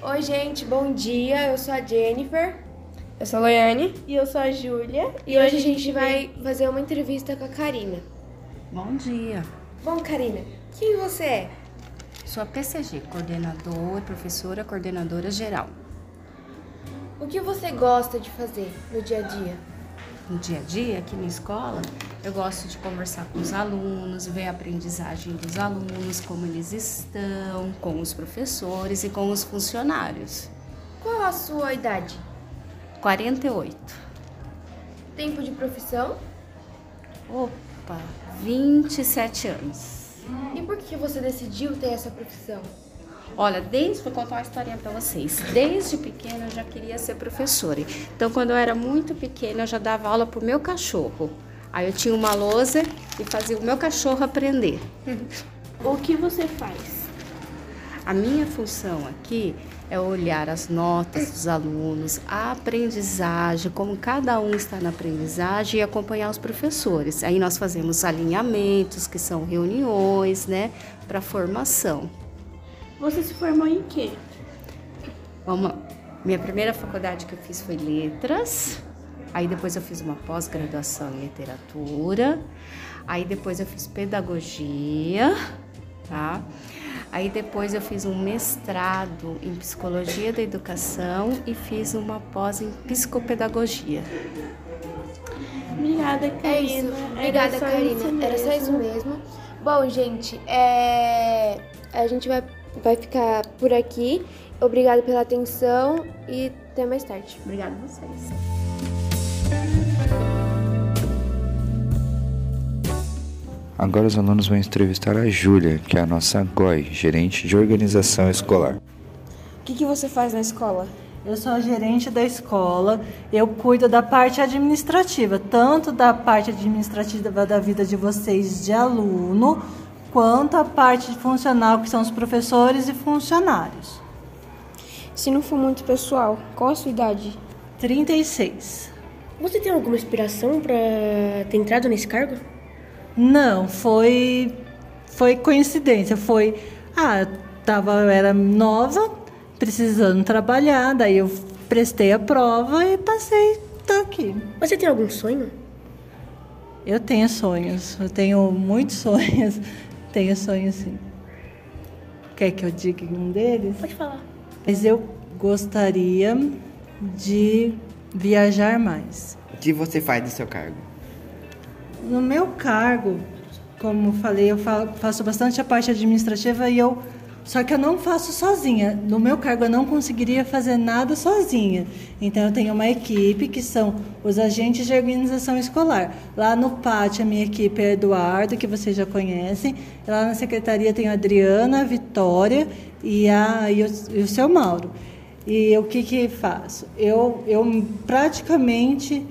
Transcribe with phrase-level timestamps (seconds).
[0.00, 1.50] Oi, gente, bom dia.
[1.50, 2.54] Eu sou a Jennifer.
[3.18, 3.92] Eu sou a Loiane.
[4.06, 5.12] E eu sou a Júlia.
[5.26, 7.98] E hoje a gente vai fazer uma entrevista com a Karina.
[8.70, 9.42] Bom dia.
[9.82, 10.42] Bom, Karina,
[10.78, 11.50] quem você é?
[12.24, 15.68] Sou a PCG, coordenadora, professora, coordenadora geral.
[17.20, 19.73] O que você gosta de fazer no dia a dia?
[20.28, 21.82] No dia a dia, aqui na escola,
[22.22, 27.70] eu gosto de conversar com os alunos, ver a aprendizagem dos alunos, como eles estão,
[27.78, 30.48] com os professores e com os funcionários.
[31.02, 32.18] Qual a sua idade?
[33.02, 33.76] 48.
[35.14, 36.16] Tempo de profissão?
[37.28, 38.00] Opa,
[38.40, 40.04] 27 anos.
[40.54, 42.62] E por que você decidiu ter essa profissão?
[43.36, 45.40] Olha, desde vou contar uma historinha para vocês.
[45.52, 47.80] Desde pequena eu já queria ser professora.
[48.16, 51.30] Então, quando eu era muito pequena, eu já dava aula pro meu cachorro.
[51.72, 52.82] Aí eu tinha uma lousa
[53.18, 54.78] e fazia o meu cachorro aprender.
[55.84, 57.04] O que você faz?
[58.06, 59.56] A minha função aqui
[59.90, 65.82] é olhar as notas dos alunos, a aprendizagem, como cada um está na aprendizagem e
[65.82, 67.24] acompanhar os professores.
[67.24, 70.70] Aí nós fazemos alinhamentos, que são reuniões, né,
[71.08, 72.08] para formação.
[73.04, 74.12] Você se formou em quê?
[75.46, 75.74] Uma,
[76.24, 78.82] minha primeira faculdade que eu fiz foi letras.
[79.34, 82.40] Aí depois eu fiz uma pós-graduação em literatura.
[83.06, 85.36] Aí depois eu fiz pedagogia,
[86.08, 86.42] tá?
[87.12, 92.70] Aí depois eu fiz um mestrado em psicologia da educação e fiz uma pós em
[92.88, 94.02] psicopedagogia.
[95.72, 96.46] Obrigada, Karina.
[96.48, 96.92] É isso.
[97.12, 97.90] Obrigada, Era só Karina.
[97.90, 98.94] isso Era só isso mesmo.
[98.94, 99.22] mesmo.
[99.62, 101.60] Bom, gente, é...
[101.92, 102.42] a gente vai,
[102.82, 104.24] vai ficar por aqui.
[104.60, 107.38] Obrigada pela atenção e até mais tarde.
[107.44, 108.64] Obrigada a vocês.
[113.76, 118.30] Agora os alunos vão entrevistar a Júlia, que é a nossa GOI, gerente de organização
[118.30, 118.76] escolar.
[118.76, 120.86] O que, que você faz na escola?
[121.26, 123.00] Eu sou a gerente da escola,
[123.32, 129.62] eu cuido da parte administrativa, tanto da parte administrativa da vida de vocês de aluno,
[130.14, 134.00] quanto a parte funcional, que são os professores e funcionários.
[135.12, 137.36] Se não for muito pessoal, qual a sua idade?
[137.80, 138.92] 36.
[139.40, 140.72] Você tem alguma inspiração para
[141.50, 142.36] ter entrado nesse cargo?
[143.16, 144.56] Não, foi
[145.06, 146.62] foi coincidência, foi
[146.96, 147.28] ah, eu
[147.64, 149.10] tava eu era nova,
[149.58, 151.30] precisando trabalhar, daí eu
[151.68, 154.32] prestei a prova e passei, tô aqui.
[154.60, 155.50] Você tem algum sonho?
[156.86, 159.58] Eu tenho sonhos, eu tenho muitos sonhos,
[160.14, 160.96] tenho sonhos sim.
[162.36, 163.76] Quer que eu diga um deles?
[163.80, 164.20] Pode falar.
[164.64, 165.02] Mas eu
[165.38, 166.36] gostaria
[167.16, 167.74] de
[168.14, 169.36] viajar mais.
[169.52, 170.76] O que você faz no seu cargo?
[172.08, 173.18] No meu cargo,
[173.80, 177.02] como falei, eu fa- faço bastante a parte administrativa e eu
[177.44, 178.98] só que eu não faço sozinha.
[179.06, 181.86] No meu cargo eu não conseguiria fazer nada sozinha.
[182.20, 186.16] Então eu tenho uma equipe que são os agentes de organização escolar.
[186.34, 189.74] Lá no pátio a minha equipe é Eduardo, que vocês já conhecem.
[190.08, 192.66] Lá na secretaria tem a Adriana, a Vitória
[193.02, 194.90] e, a, e, o, e o seu Mauro.
[195.46, 196.86] E o que que faço?
[196.96, 199.22] Eu, eu praticamente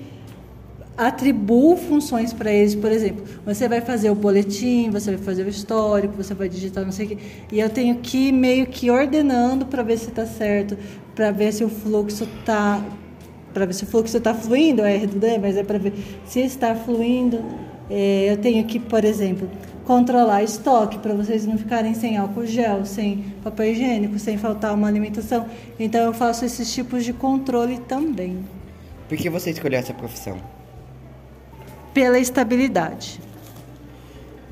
[0.96, 5.48] atribuo funções para eles, por exemplo, você vai fazer o boletim, você vai fazer o
[5.48, 7.18] histórico, você vai digitar não sei o quê,
[7.50, 10.78] e eu tenho que ir meio que ordenando para ver se está certo,
[11.14, 12.82] para ver se o fluxo está
[13.52, 15.92] para ver se o fluxo está fluindo, é redundante, mas é para ver
[16.26, 17.40] se está fluindo.
[17.88, 19.48] É, eu tenho que, por exemplo,
[19.84, 24.88] controlar estoque para vocês não ficarem sem álcool gel, sem papel higiênico, sem faltar uma
[24.88, 25.46] alimentação.
[25.78, 28.44] Então eu faço esses tipos de controle também.
[29.08, 30.36] Por que você escolheu essa profissão?
[31.94, 33.20] Pela estabilidade.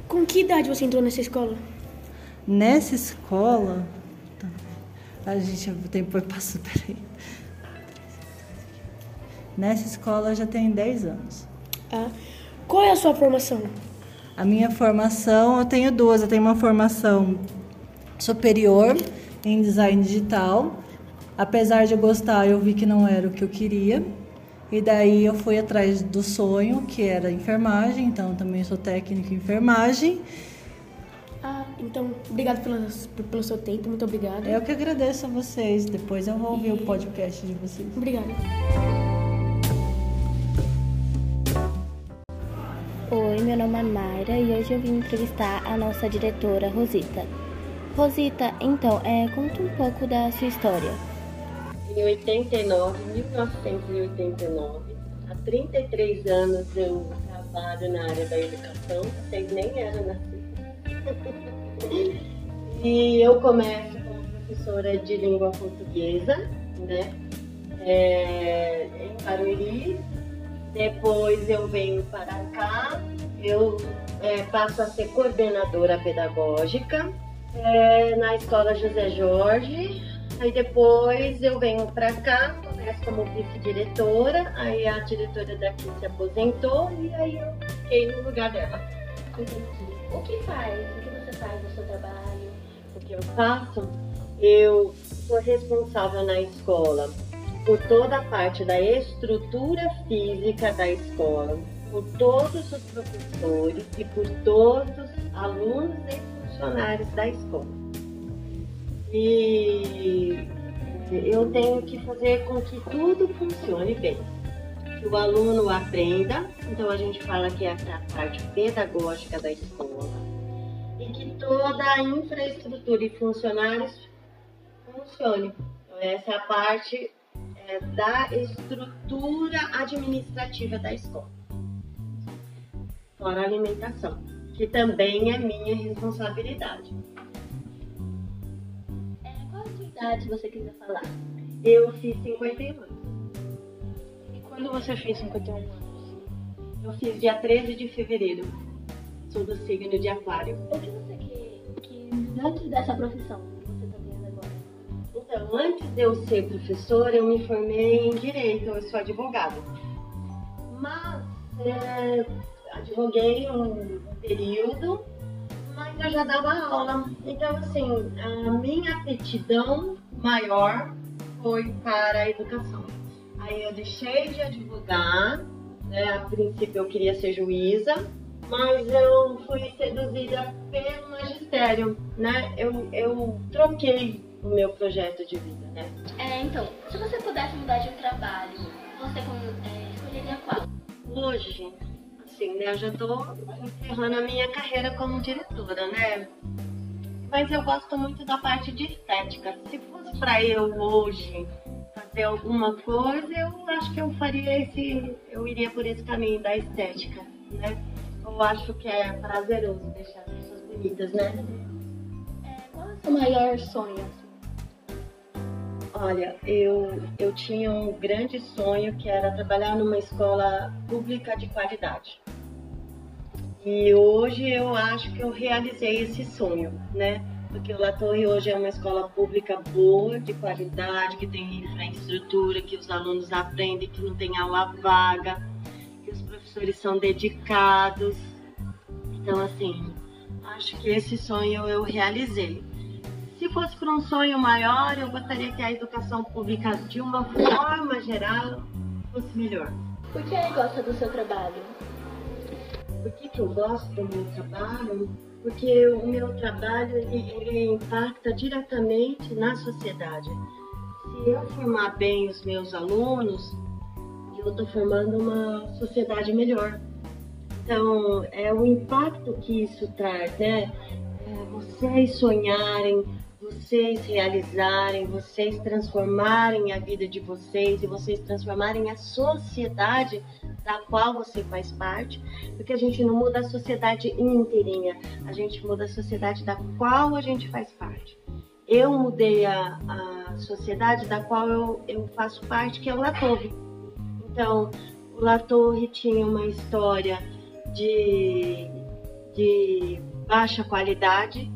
[0.09, 1.57] Com que idade você entrou nessa escola?
[2.47, 3.85] Nessa escola.
[4.39, 4.49] tá,
[5.27, 6.97] A gente, o tempo foi passando, peraí.
[9.59, 11.47] Nessa escola já tenho 10 anos.
[11.91, 12.09] Ah,
[12.69, 13.63] qual é a sua formação?
[14.37, 16.23] A minha formação, eu tenho duas.
[16.23, 17.39] Eu tenho uma formação
[18.19, 18.97] superior
[19.45, 20.79] em design digital.
[21.37, 24.03] Apesar de eu gostar, eu vi que não era o que eu queria.
[24.73, 28.07] E daí eu fui atrás do sonho, que era enfermagem.
[28.07, 30.23] Então, eu também sou técnico em enfermagem.
[31.43, 32.87] Ah, então, obrigado pelo,
[33.31, 34.49] pelo seu tempo, muito obrigada.
[34.49, 35.85] Eu que agradeço a vocês.
[35.85, 37.87] Depois eu vou ouvir o podcast de vocês.
[37.95, 38.29] Obrigada.
[43.11, 47.27] Oi, meu nome é Mayra e hoje eu vim entrevistar a nossa diretora Rosita.
[47.95, 51.12] Rosita, então, é, conta um pouco da sua história.
[51.95, 54.95] Em 89, 1989,
[55.31, 60.43] há 33 anos eu trabalho na área da educação, vocês nem eram nascidos.
[62.85, 66.37] E eu começo como professora de língua portuguesa,
[66.81, 67.15] né?
[67.81, 70.01] É, em Barueri.
[70.73, 73.01] Depois eu venho para cá,
[73.41, 73.77] eu
[74.21, 77.13] é, passo a ser coordenadora pedagógica
[77.55, 80.03] é, na escola José Jorge.
[80.41, 86.91] Aí depois eu venho para cá, começo como vice-diretora, aí a diretora daqui se aposentou
[87.01, 88.81] e aí eu fiquei no lugar dela.
[89.39, 89.63] Entendi.
[90.13, 90.75] O que faz?
[90.75, 92.51] O que você faz no seu trabalho?
[92.97, 93.89] O que eu faço?
[94.41, 94.95] Eu
[95.27, 97.09] sou responsável na escola
[97.65, 101.59] por toda a parte da estrutura física da escola,
[101.91, 107.82] por todos os professores e por todos os alunos e funcionários da escola.
[109.13, 110.49] E
[111.11, 114.17] eu tenho que fazer com que tudo funcione bem.
[114.99, 120.09] Que o aluno aprenda, então a gente fala que é a parte pedagógica da escola,
[120.99, 124.09] e que toda a infraestrutura e funcionários
[124.87, 125.53] funcione.
[125.87, 127.11] Então, essa é a parte
[127.69, 131.31] é, da estrutura administrativa da escola.
[133.19, 134.23] Fora a alimentação,
[134.55, 136.95] que também é minha responsabilidade.
[140.03, 141.03] Se você quiser falar?
[141.63, 142.91] Eu fiz 51 anos.
[144.35, 146.19] E quando você fez 51 anos?
[146.83, 148.45] Eu fiz dia 13 de fevereiro.
[149.31, 150.57] Sou do signo de Aquário.
[150.73, 151.17] O que você
[151.83, 152.11] que
[152.45, 154.49] antes dessa profissão que você está tendo agora?
[155.15, 159.63] Então, antes de eu ser professora, eu me formei em Direito, eu sou advogada.
[160.81, 161.25] Mas,
[161.65, 162.27] é,
[162.73, 165.05] advoguei um período,
[165.99, 167.05] eu já dava aula.
[167.25, 170.95] Então, assim, a minha aptidão maior
[171.43, 172.85] foi para a educação.
[173.39, 175.45] Aí eu deixei de advogar,
[175.89, 176.15] né?
[176.15, 177.95] a princípio eu queria ser juíza,
[178.49, 182.55] mas eu fui seduzida pelo magistério, né?
[182.57, 185.91] Eu, eu troquei o meu projeto de vida, né?
[186.19, 188.59] É, então, se você pudesse mudar de trabalho,
[189.01, 190.69] você é, escolheria qual?
[191.15, 191.73] Hoje,
[192.33, 192.73] assim, né?
[192.73, 193.27] Eu já tô
[193.81, 196.29] encerrando a minha carreira como diretora, né?
[197.31, 199.57] Mas eu gosto muito da parte de estética.
[199.71, 201.47] Se fosse para eu hoje
[201.95, 206.57] fazer alguma coisa, eu acho que eu faria esse, eu iria por esse caminho da
[206.57, 207.83] estética, né?
[208.25, 211.45] Eu acho que é prazeroso deixar as pessoas bonitas, né?
[212.45, 214.22] É, qual é o seu maior sonho?
[216.03, 222.21] Olha, eu, eu tinha um grande sonho que era trabalhar numa escola pública de qualidade.
[223.65, 227.25] E hoje eu acho que eu realizei esse sonho, né?
[227.51, 232.61] Porque o La Torre hoje é uma escola pública boa, de qualidade, que tem infraestrutura,
[232.61, 235.41] que os alunos aprendem, que não tem aula vaga,
[236.05, 238.17] que os professores são dedicados.
[239.13, 239.95] Então, assim,
[240.47, 242.72] acho que esse sonho eu realizei.
[243.43, 248.01] Se fosse para um sonho maior, eu gostaria que a educação pública, de uma forma
[248.01, 248.63] geral,
[249.11, 249.69] fosse melhor.
[250.13, 251.61] Por que gosta do seu trabalho?
[253.03, 255.11] Por que, que eu gosto do meu trabalho?
[255.43, 260.31] Porque o meu trabalho ele, ele impacta diretamente na sociedade.
[261.25, 263.53] Se eu formar bem os meus alunos,
[264.39, 266.81] eu estou formando uma sociedade melhor.
[267.65, 270.71] Então, é o impacto que isso traz, né?
[271.27, 273.05] É vocês sonharem,
[273.53, 280.23] vocês realizarem, vocês transformarem a vida de vocês e vocês transformarem a sociedade
[280.65, 282.23] da qual você faz parte,
[282.57, 287.15] porque a gente não muda a sociedade inteirinha, a gente muda a sociedade da qual
[287.15, 288.19] a gente faz parte.
[288.67, 293.13] Eu mudei a, a sociedade da qual eu, eu faço parte, que é o La
[293.13, 293.53] Torre.
[294.31, 294.71] Então,
[295.15, 297.19] o La Torre tinha uma história
[297.75, 298.71] de,
[299.35, 301.51] de baixa qualidade.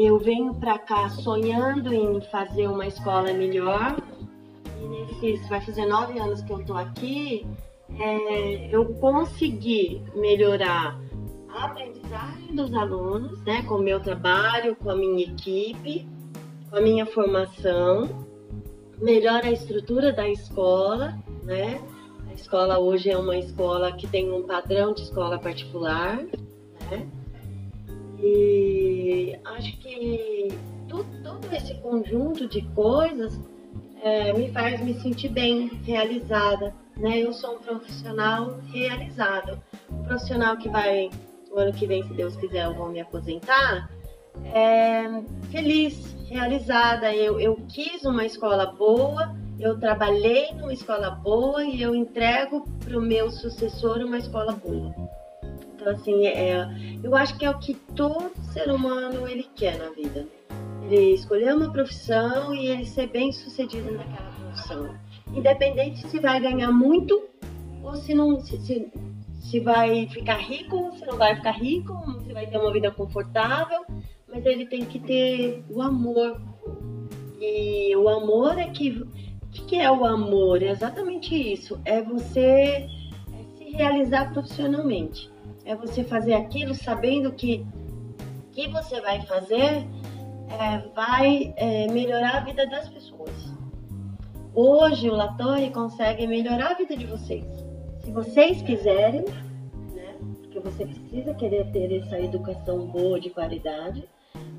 [0.00, 3.96] Eu venho para cá sonhando em fazer uma escola melhor.
[4.80, 7.44] E nesses, vai fazer nove anos que eu estou aqui,
[7.98, 10.96] é, eu consegui melhorar
[11.48, 16.06] a aprendizagem dos alunos, né, com o meu trabalho, com a minha equipe,
[16.70, 18.24] com a minha formação,
[18.98, 21.80] melhora a estrutura da escola, né?
[22.30, 26.18] A escola hoje é uma escola que tem um padrão de escola particular,
[26.88, 27.08] né?
[28.20, 30.48] E acho que
[30.88, 33.38] todo esse conjunto de coisas
[34.02, 37.18] é, me faz me sentir bem, realizada, né?
[37.18, 39.60] Eu sou um profissional realizado,
[39.90, 41.10] um profissional que vai,
[41.50, 43.90] o ano que vem, se Deus quiser, eu vou me aposentar,
[44.52, 47.14] é, feliz, realizada.
[47.14, 52.96] Eu, eu quis uma escola boa, eu trabalhei numa escola boa e eu entrego para
[52.96, 54.94] o meu sucessor uma escola boa.
[55.88, 56.68] Então assim, é,
[57.02, 60.26] eu acho que é o que todo ser humano ele quer na vida.
[60.82, 64.94] Ele escolher uma profissão e ele ser bem sucedido naquela profissão.
[65.34, 67.22] Independente se vai ganhar muito
[67.82, 68.92] ou se não se, se,
[69.40, 71.94] se vai ficar rico, se não vai ficar rico,
[72.26, 73.82] se vai ter uma vida confortável,
[74.28, 76.38] mas ele tem que ter o amor.
[77.40, 78.90] E o amor é que.
[78.90, 80.62] O que, que é o amor?
[80.62, 81.80] É exatamente isso.
[81.82, 82.86] É você
[83.56, 85.30] se realizar profissionalmente.
[85.68, 87.64] É você fazer aquilo sabendo que
[88.52, 89.86] que você vai fazer
[90.48, 93.54] é, vai é, melhorar a vida das pessoas.
[94.54, 97.44] Hoje o Latorre consegue melhorar a vida de vocês.
[98.00, 99.26] Se vocês quiserem,
[99.94, 100.16] né?
[100.40, 104.08] Porque você precisa querer ter essa educação boa de qualidade.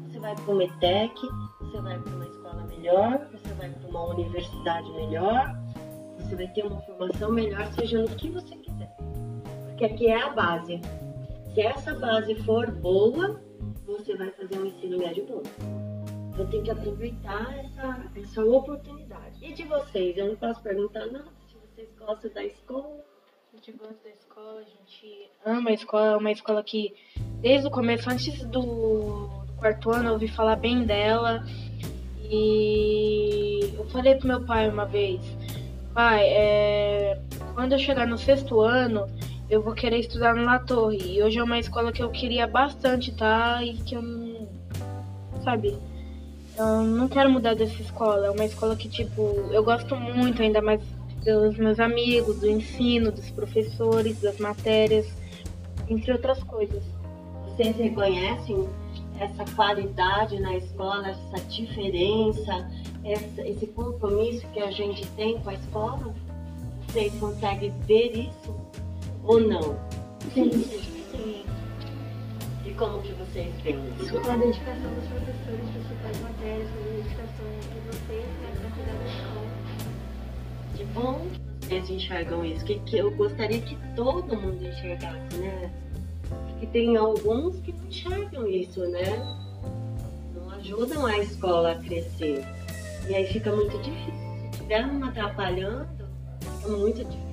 [0.04, 1.16] Você vai para o METEC,
[1.60, 5.60] você vai para uma escola melhor, você vai para uma universidade melhor,
[6.20, 8.69] você vai ter uma formação melhor, seja no que você quiser.
[9.80, 10.82] Porque aqui é a base.
[11.54, 13.42] Se essa base for boa,
[13.86, 15.42] você vai fazer um ensino médio bom.
[16.34, 19.38] Então tem que aproveitar essa, essa oportunidade.
[19.42, 20.18] E de vocês?
[20.18, 23.06] Eu não posso perguntar nada se vocês gostam da escola.
[23.54, 26.94] A gente gosta da escola, a gente ama a escola, é uma escola que
[27.40, 31.42] desde o começo, antes do, do quarto ano, eu ouvi falar bem dela.
[32.30, 35.22] E eu falei pro meu pai uma vez,
[35.94, 37.22] pai, é,
[37.56, 39.08] quando eu chegar no sexto ano,
[39.50, 41.16] eu vou querer estudar no La Torre.
[41.16, 43.64] E hoje é uma escola que eu queria bastante, tá?
[43.64, 44.48] E que eu não.
[45.44, 45.76] Sabe?
[46.58, 48.28] Eu não quero mudar dessa escola.
[48.28, 50.82] É uma escola que, tipo, eu gosto muito, ainda mais
[51.26, 55.08] dos meus amigos, do ensino, dos professores, das matérias,
[55.88, 56.84] entre outras coisas.
[57.46, 58.70] Vocês reconhecem
[59.20, 62.70] essa qualidade na escola, essa diferença,
[63.04, 66.14] esse compromisso que a gente tem com a escola?
[66.88, 68.69] Vocês conseguem ver isso
[69.24, 69.80] ou não?
[70.34, 70.52] Sim.
[70.52, 71.46] Sim.
[72.66, 74.20] E como que vocês veem isso?
[74.20, 78.94] Com a dedicação dos professores, principais matérias, com a dedicação de vocês né, para cuidar
[78.94, 79.50] da escola.
[80.76, 81.28] Que bom
[81.62, 85.72] que vocês enxergam isso, que, que eu gostaria que todo mundo enxergasse, né?
[86.30, 89.38] Porque tem alguns que não enxergam isso, né?
[90.36, 92.46] Não ajudam a escola a crescer.
[93.08, 94.14] E aí fica muito difícil.
[94.14, 95.88] Se estiver me atrapalhando,
[96.40, 97.29] fica muito difícil.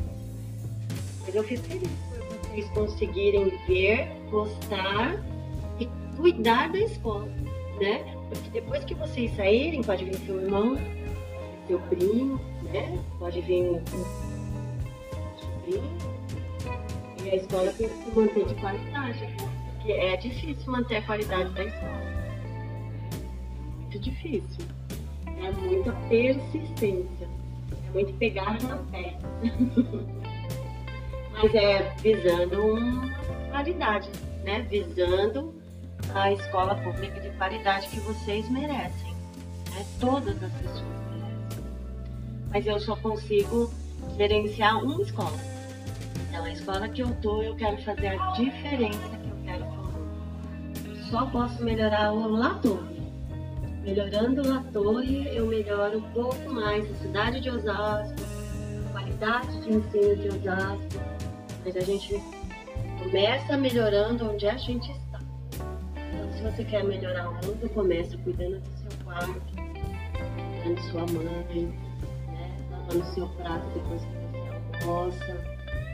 [1.37, 5.23] Eu fico feliz por vocês conseguirem ver, gostar
[5.79, 7.29] e cuidar da escola,
[7.79, 8.03] né?
[8.31, 10.79] Porque depois que vocês saírem, pode vir seu irmão,
[11.67, 12.99] seu primo, né?
[13.19, 13.83] Pode vir um
[15.37, 15.83] sobrinho.
[17.23, 19.29] E a escola tem que se manter de qualidade,
[19.75, 22.01] porque é difícil manter a qualidade da escola.
[23.77, 24.65] Muito difícil.
[25.27, 27.29] É muita persistência.
[27.89, 29.19] É muito pegar na pé.
[31.37, 33.15] Mas é visando uma
[33.51, 34.09] qualidade,
[34.43, 34.63] né?
[34.71, 35.55] Visando
[36.15, 39.15] a escola pública de qualidade que vocês merecem.
[39.71, 39.85] Né?
[40.01, 41.65] Todas as pessoas merecem.
[42.51, 43.71] Mas eu só consigo
[44.17, 45.37] gerenciar uma escola.
[46.29, 51.03] Então, a escola que eu tô, eu quero fazer a diferença que eu quero fazer.
[51.11, 52.97] Só posso melhorar o La Torre.
[53.83, 58.15] Melhorando La Torre, eu melhoro um pouco mais a cidade de Osasco,
[58.89, 60.96] a qualidade de ensino de Osasco.
[61.67, 62.23] Mas a gente
[63.03, 65.19] começa melhorando onde a gente está.
[65.97, 69.43] Então, se você quer melhorar o mundo, começa cuidando do seu quarto,
[70.63, 71.65] cuidando de sua mãe,
[72.29, 72.69] né?
[72.71, 74.09] lavando o seu prato depois que
[74.79, 75.37] você almoça,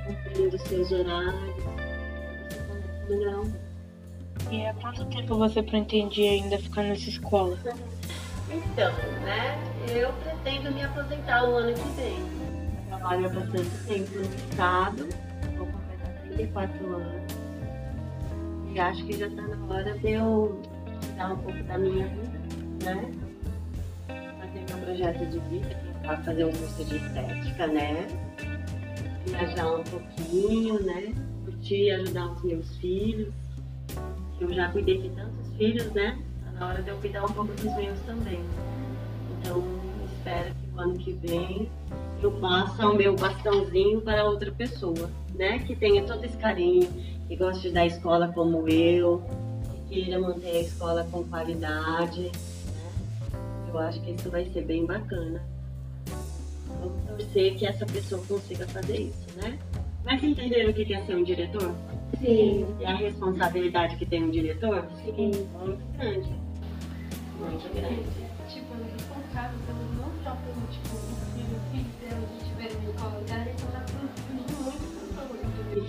[0.07, 1.57] cumprindo os seus horários.
[1.57, 3.61] Você começa a melhorar o mundo.
[4.50, 7.59] E há quanto tempo você pretende ainda ficar nessa escola?
[8.50, 9.59] Então, né?
[9.88, 12.19] Eu pretendo me aposentar o ano que vem.
[12.19, 15.32] Eu trabalho há bastante tempo no estado,
[16.37, 17.33] 34 anos.
[18.73, 20.61] E acho que já está na hora de eu
[21.17, 23.12] dar um pouco da minha vida, né?
[24.09, 28.07] Fazer meu projeto de vida, tentar fazer um curso de estética, né?
[29.27, 31.15] Viajar um pouquinho, né?
[31.45, 33.33] Curtir, ajudar os meus filhos.
[34.41, 36.19] Eu já cuidei de tantos filhos, né?
[36.45, 38.41] Tá na hora de eu cuidar um pouco dos meus também.
[39.39, 39.62] Então,
[40.17, 41.71] espero que o ano que vem
[42.23, 45.59] eu passe o meu bastãozinho para outra pessoa, né?
[45.61, 46.88] Que tenha todo esse carinho,
[47.26, 49.23] que goste da escola como eu,
[49.88, 53.33] que queira manter a escola com qualidade, né?
[53.69, 55.43] Eu acho que isso vai ser bem bacana.
[56.81, 59.59] Vamos torcer que essa pessoa consiga fazer isso, né?
[60.05, 61.75] Mas entenderam o que é ser um diretor?
[62.19, 62.67] Sim.
[62.81, 64.87] E a responsabilidade que tem um diretor?
[65.05, 65.31] Sim.
[65.61, 66.42] Muito grande.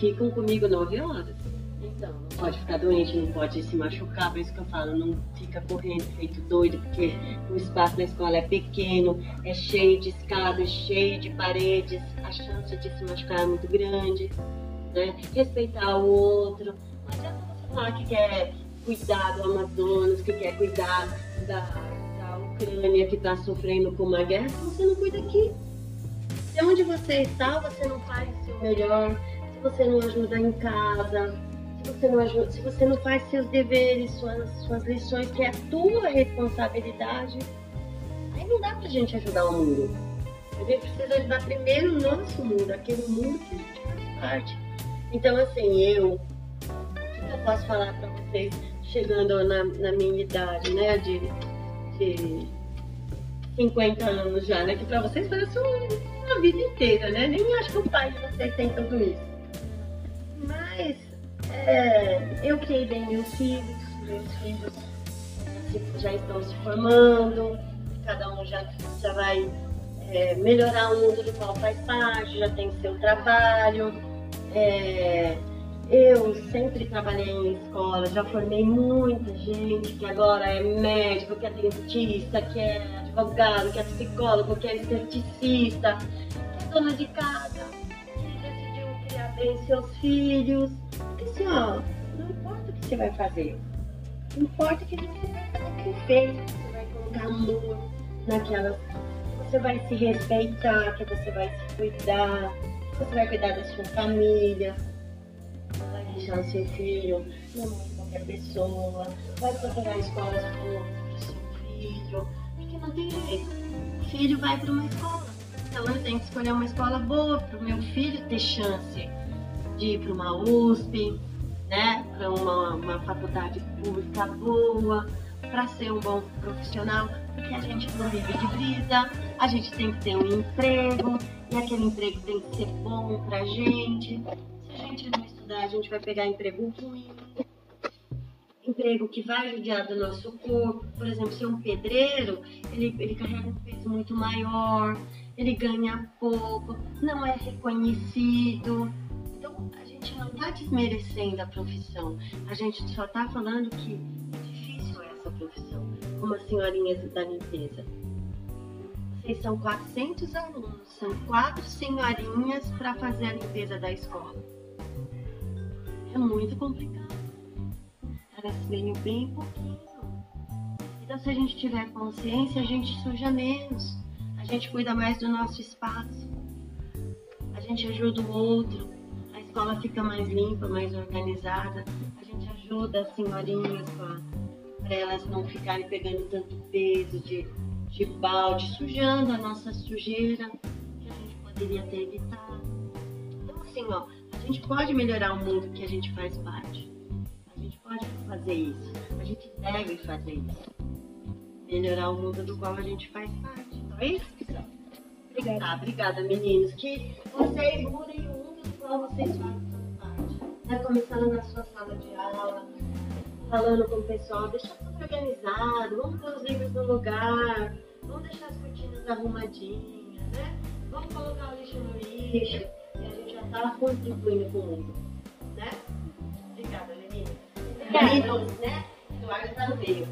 [0.03, 1.35] Ficam comigo nove horas.
[1.81, 5.17] Então, não pode ficar doente, não pode se machucar, por isso que eu falo, não
[5.35, 7.13] fica correndo feito doido, porque
[7.49, 12.75] o espaço da escola é pequeno, é cheio de escadas, cheio de paredes, a chance
[12.75, 14.29] de se machucar é muito grande,
[14.93, 15.15] né?
[15.33, 16.73] Respeitar o outro.
[17.05, 18.53] Não adianta você falar que quer
[18.85, 21.07] cuidar do Amazonas, que quer cuidar
[21.47, 25.51] da, da Ucrânia que está sofrendo com uma guerra, se você não cuida aqui.
[26.53, 29.19] Se onde você está, você não faz o seu melhor,
[29.63, 31.33] você não ajuda em casa,
[31.83, 35.47] se você não, ajuda, se você não faz seus deveres, suas, suas lições, que é
[35.47, 37.39] a tua responsabilidade,
[38.35, 39.97] aí não dá pra gente ajudar o mundo.
[40.59, 44.57] A gente precisa ajudar primeiro o nosso mundo, aquele mundo que a gente faz parte.
[45.13, 48.53] Então, assim, eu, o que eu posso falar pra vocês
[48.83, 51.19] chegando na, na minha idade, né, de,
[51.97, 52.47] de
[53.55, 57.77] 50 anos já, né, que pra vocês parece uma vida inteira, né, nem acho que
[57.77, 59.32] o pai de vocês tem tudo isso.
[60.75, 60.95] Mas
[61.51, 63.63] é, eu criei bem meus filhos,
[64.05, 64.73] meus filhos
[65.99, 67.57] já estão se formando,
[68.05, 68.67] cada um já,
[69.01, 69.49] já vai
[70.09, 73.93] é, melhorar o mundo do qual faz parte, já tem seu trabalho.
[74.55, 75.37] É,
[75.89, 81.49] eu sempre trabalhei em escola, já formei muita gente que agora é médico, que é
[81.51, 85.97] dentista, que é advogado, que é psicólogo, que é esteticista,
[86.57, 87.52] que é dona de casa,
[89.35, 90.71] bem seus filhos.
[90.97, 91.81] Porque assim, ó,
[92.17, 93.59] não importa o que você vai fazer,
[94.37, 97.77] importa que você vai fazer com feito, você vai colocar amor
[98.27, 98.77] naquelas.
[99.39, 102.51] Você vai se respeitar, que você vai se cuidar,
[102.97, 104.75] você vai cuidar da sua família
[105.91, 107.25] vai deixar o seu filho
[107.55, 109.07] na mão de qualquer pessoa,
[109.39, 111.35] vai procurar escolas públicas do seu
[111.67, 113.49] filho, porque não tem jeito.
[114.01, 115.25] O filho vai para uma escola.
[115.69, 119.09] Então eu tenho que escolher uma escola boa para o meu filho ter chance
[119.83, 121.19] de ir para uma USP,
[121.67, 122.05] né?
[122.17, 125.07] Para uma, uma faculdade pública boa,
[125.41, 129.91] para ser um bom profissional, porque a gente não vive de brisa, a gente tem
[129.91, 131.17] que ter um emprego,
[131.51, 134.23] e aquele emprego tem que ser bom pra gente.
[134.23, 137.05] Se a gente não estudar, a gente vai pegar emprego ruim,
[138.65, 140.85] emprego que vai judiar do nosso corpo.
[140.97, 142.41] Por exemplo, ser um pedreiro,
[142.71, 144.97] ele, ele carrega um peso muito maior,
[145.37, 148.91] ele ganha pouco, não é reconhecido.
[149.79, 155.01] A gente não está desmerecendo a profissão, a gente só está falando que é difícil
[155.01, 155.87] essa profissão,
[156.19, 157.85] como as senhorinhas da limpeza.
[159.21, 164.35] Vocês são 400 alunos, são quatro senhorinhas para fazer a limpeza da escola.
[166.13, 167.13] É muito complicado.
[168.37, 169.79] Elas ganham bem pouquinho.
[171.01, 173.97] Então, se a gente tiver consciência, a gente suja menos.
[174.37, 176.29] A gente cuida mais do nosso espaço.
[177.55, 178.89] A gente ajuda o outro.
[179.53, 181.85] A escola fica mais limpa, mais organizada.
[182.19, 187.47] A gente ajuda as senhorinhas para elas não ficarem pegando tanto peso de,
[187.89, 192.63] de balde, sujando a nossa sujeira que a gente poderia ter evitado.
[193.43, 196.91] Então, assim, ó, a gente pode melhorar o mundo que a gente faz parte.
[197.55, 198.91] A gente pode fazer isso.
[199.19, 200.75] A gente deve fazer isso.
[201.67, 203.77] Melhorar o mundo do qual a gente faz parte.
[203.77, 204.65] Então é isso, pessoal.
[205.29, 205.59] Obrigada.
[205.59, 206.73] Tá, obrigada, meninos.
[206.73, 208.42] Que vocês mudem o
[208.83, 210.43] qual vocês fazem parte.
[210.65, 210.79] Né?
[210.79, 212.65] Começando na sua sala de aula,
[213.49, 218.47] falando com o pessoal, deixa tudo organizado, vamos pôr os livros no lugar, vamos deixar
[218.47, 220.59] as cortinas arrumadinhas, né?
[220.91, 222.65] Vamos colocar o lixo no lixo
[222.99, 224.93] e a gente já está contribuindo com o mundo,
[225.55, 225.71] né?
[226.51, 227.37] Obrigada, Lenine.
[227.89, 228.85] Meninos, né?
[229.11, 230.07] Eduardo está no meio.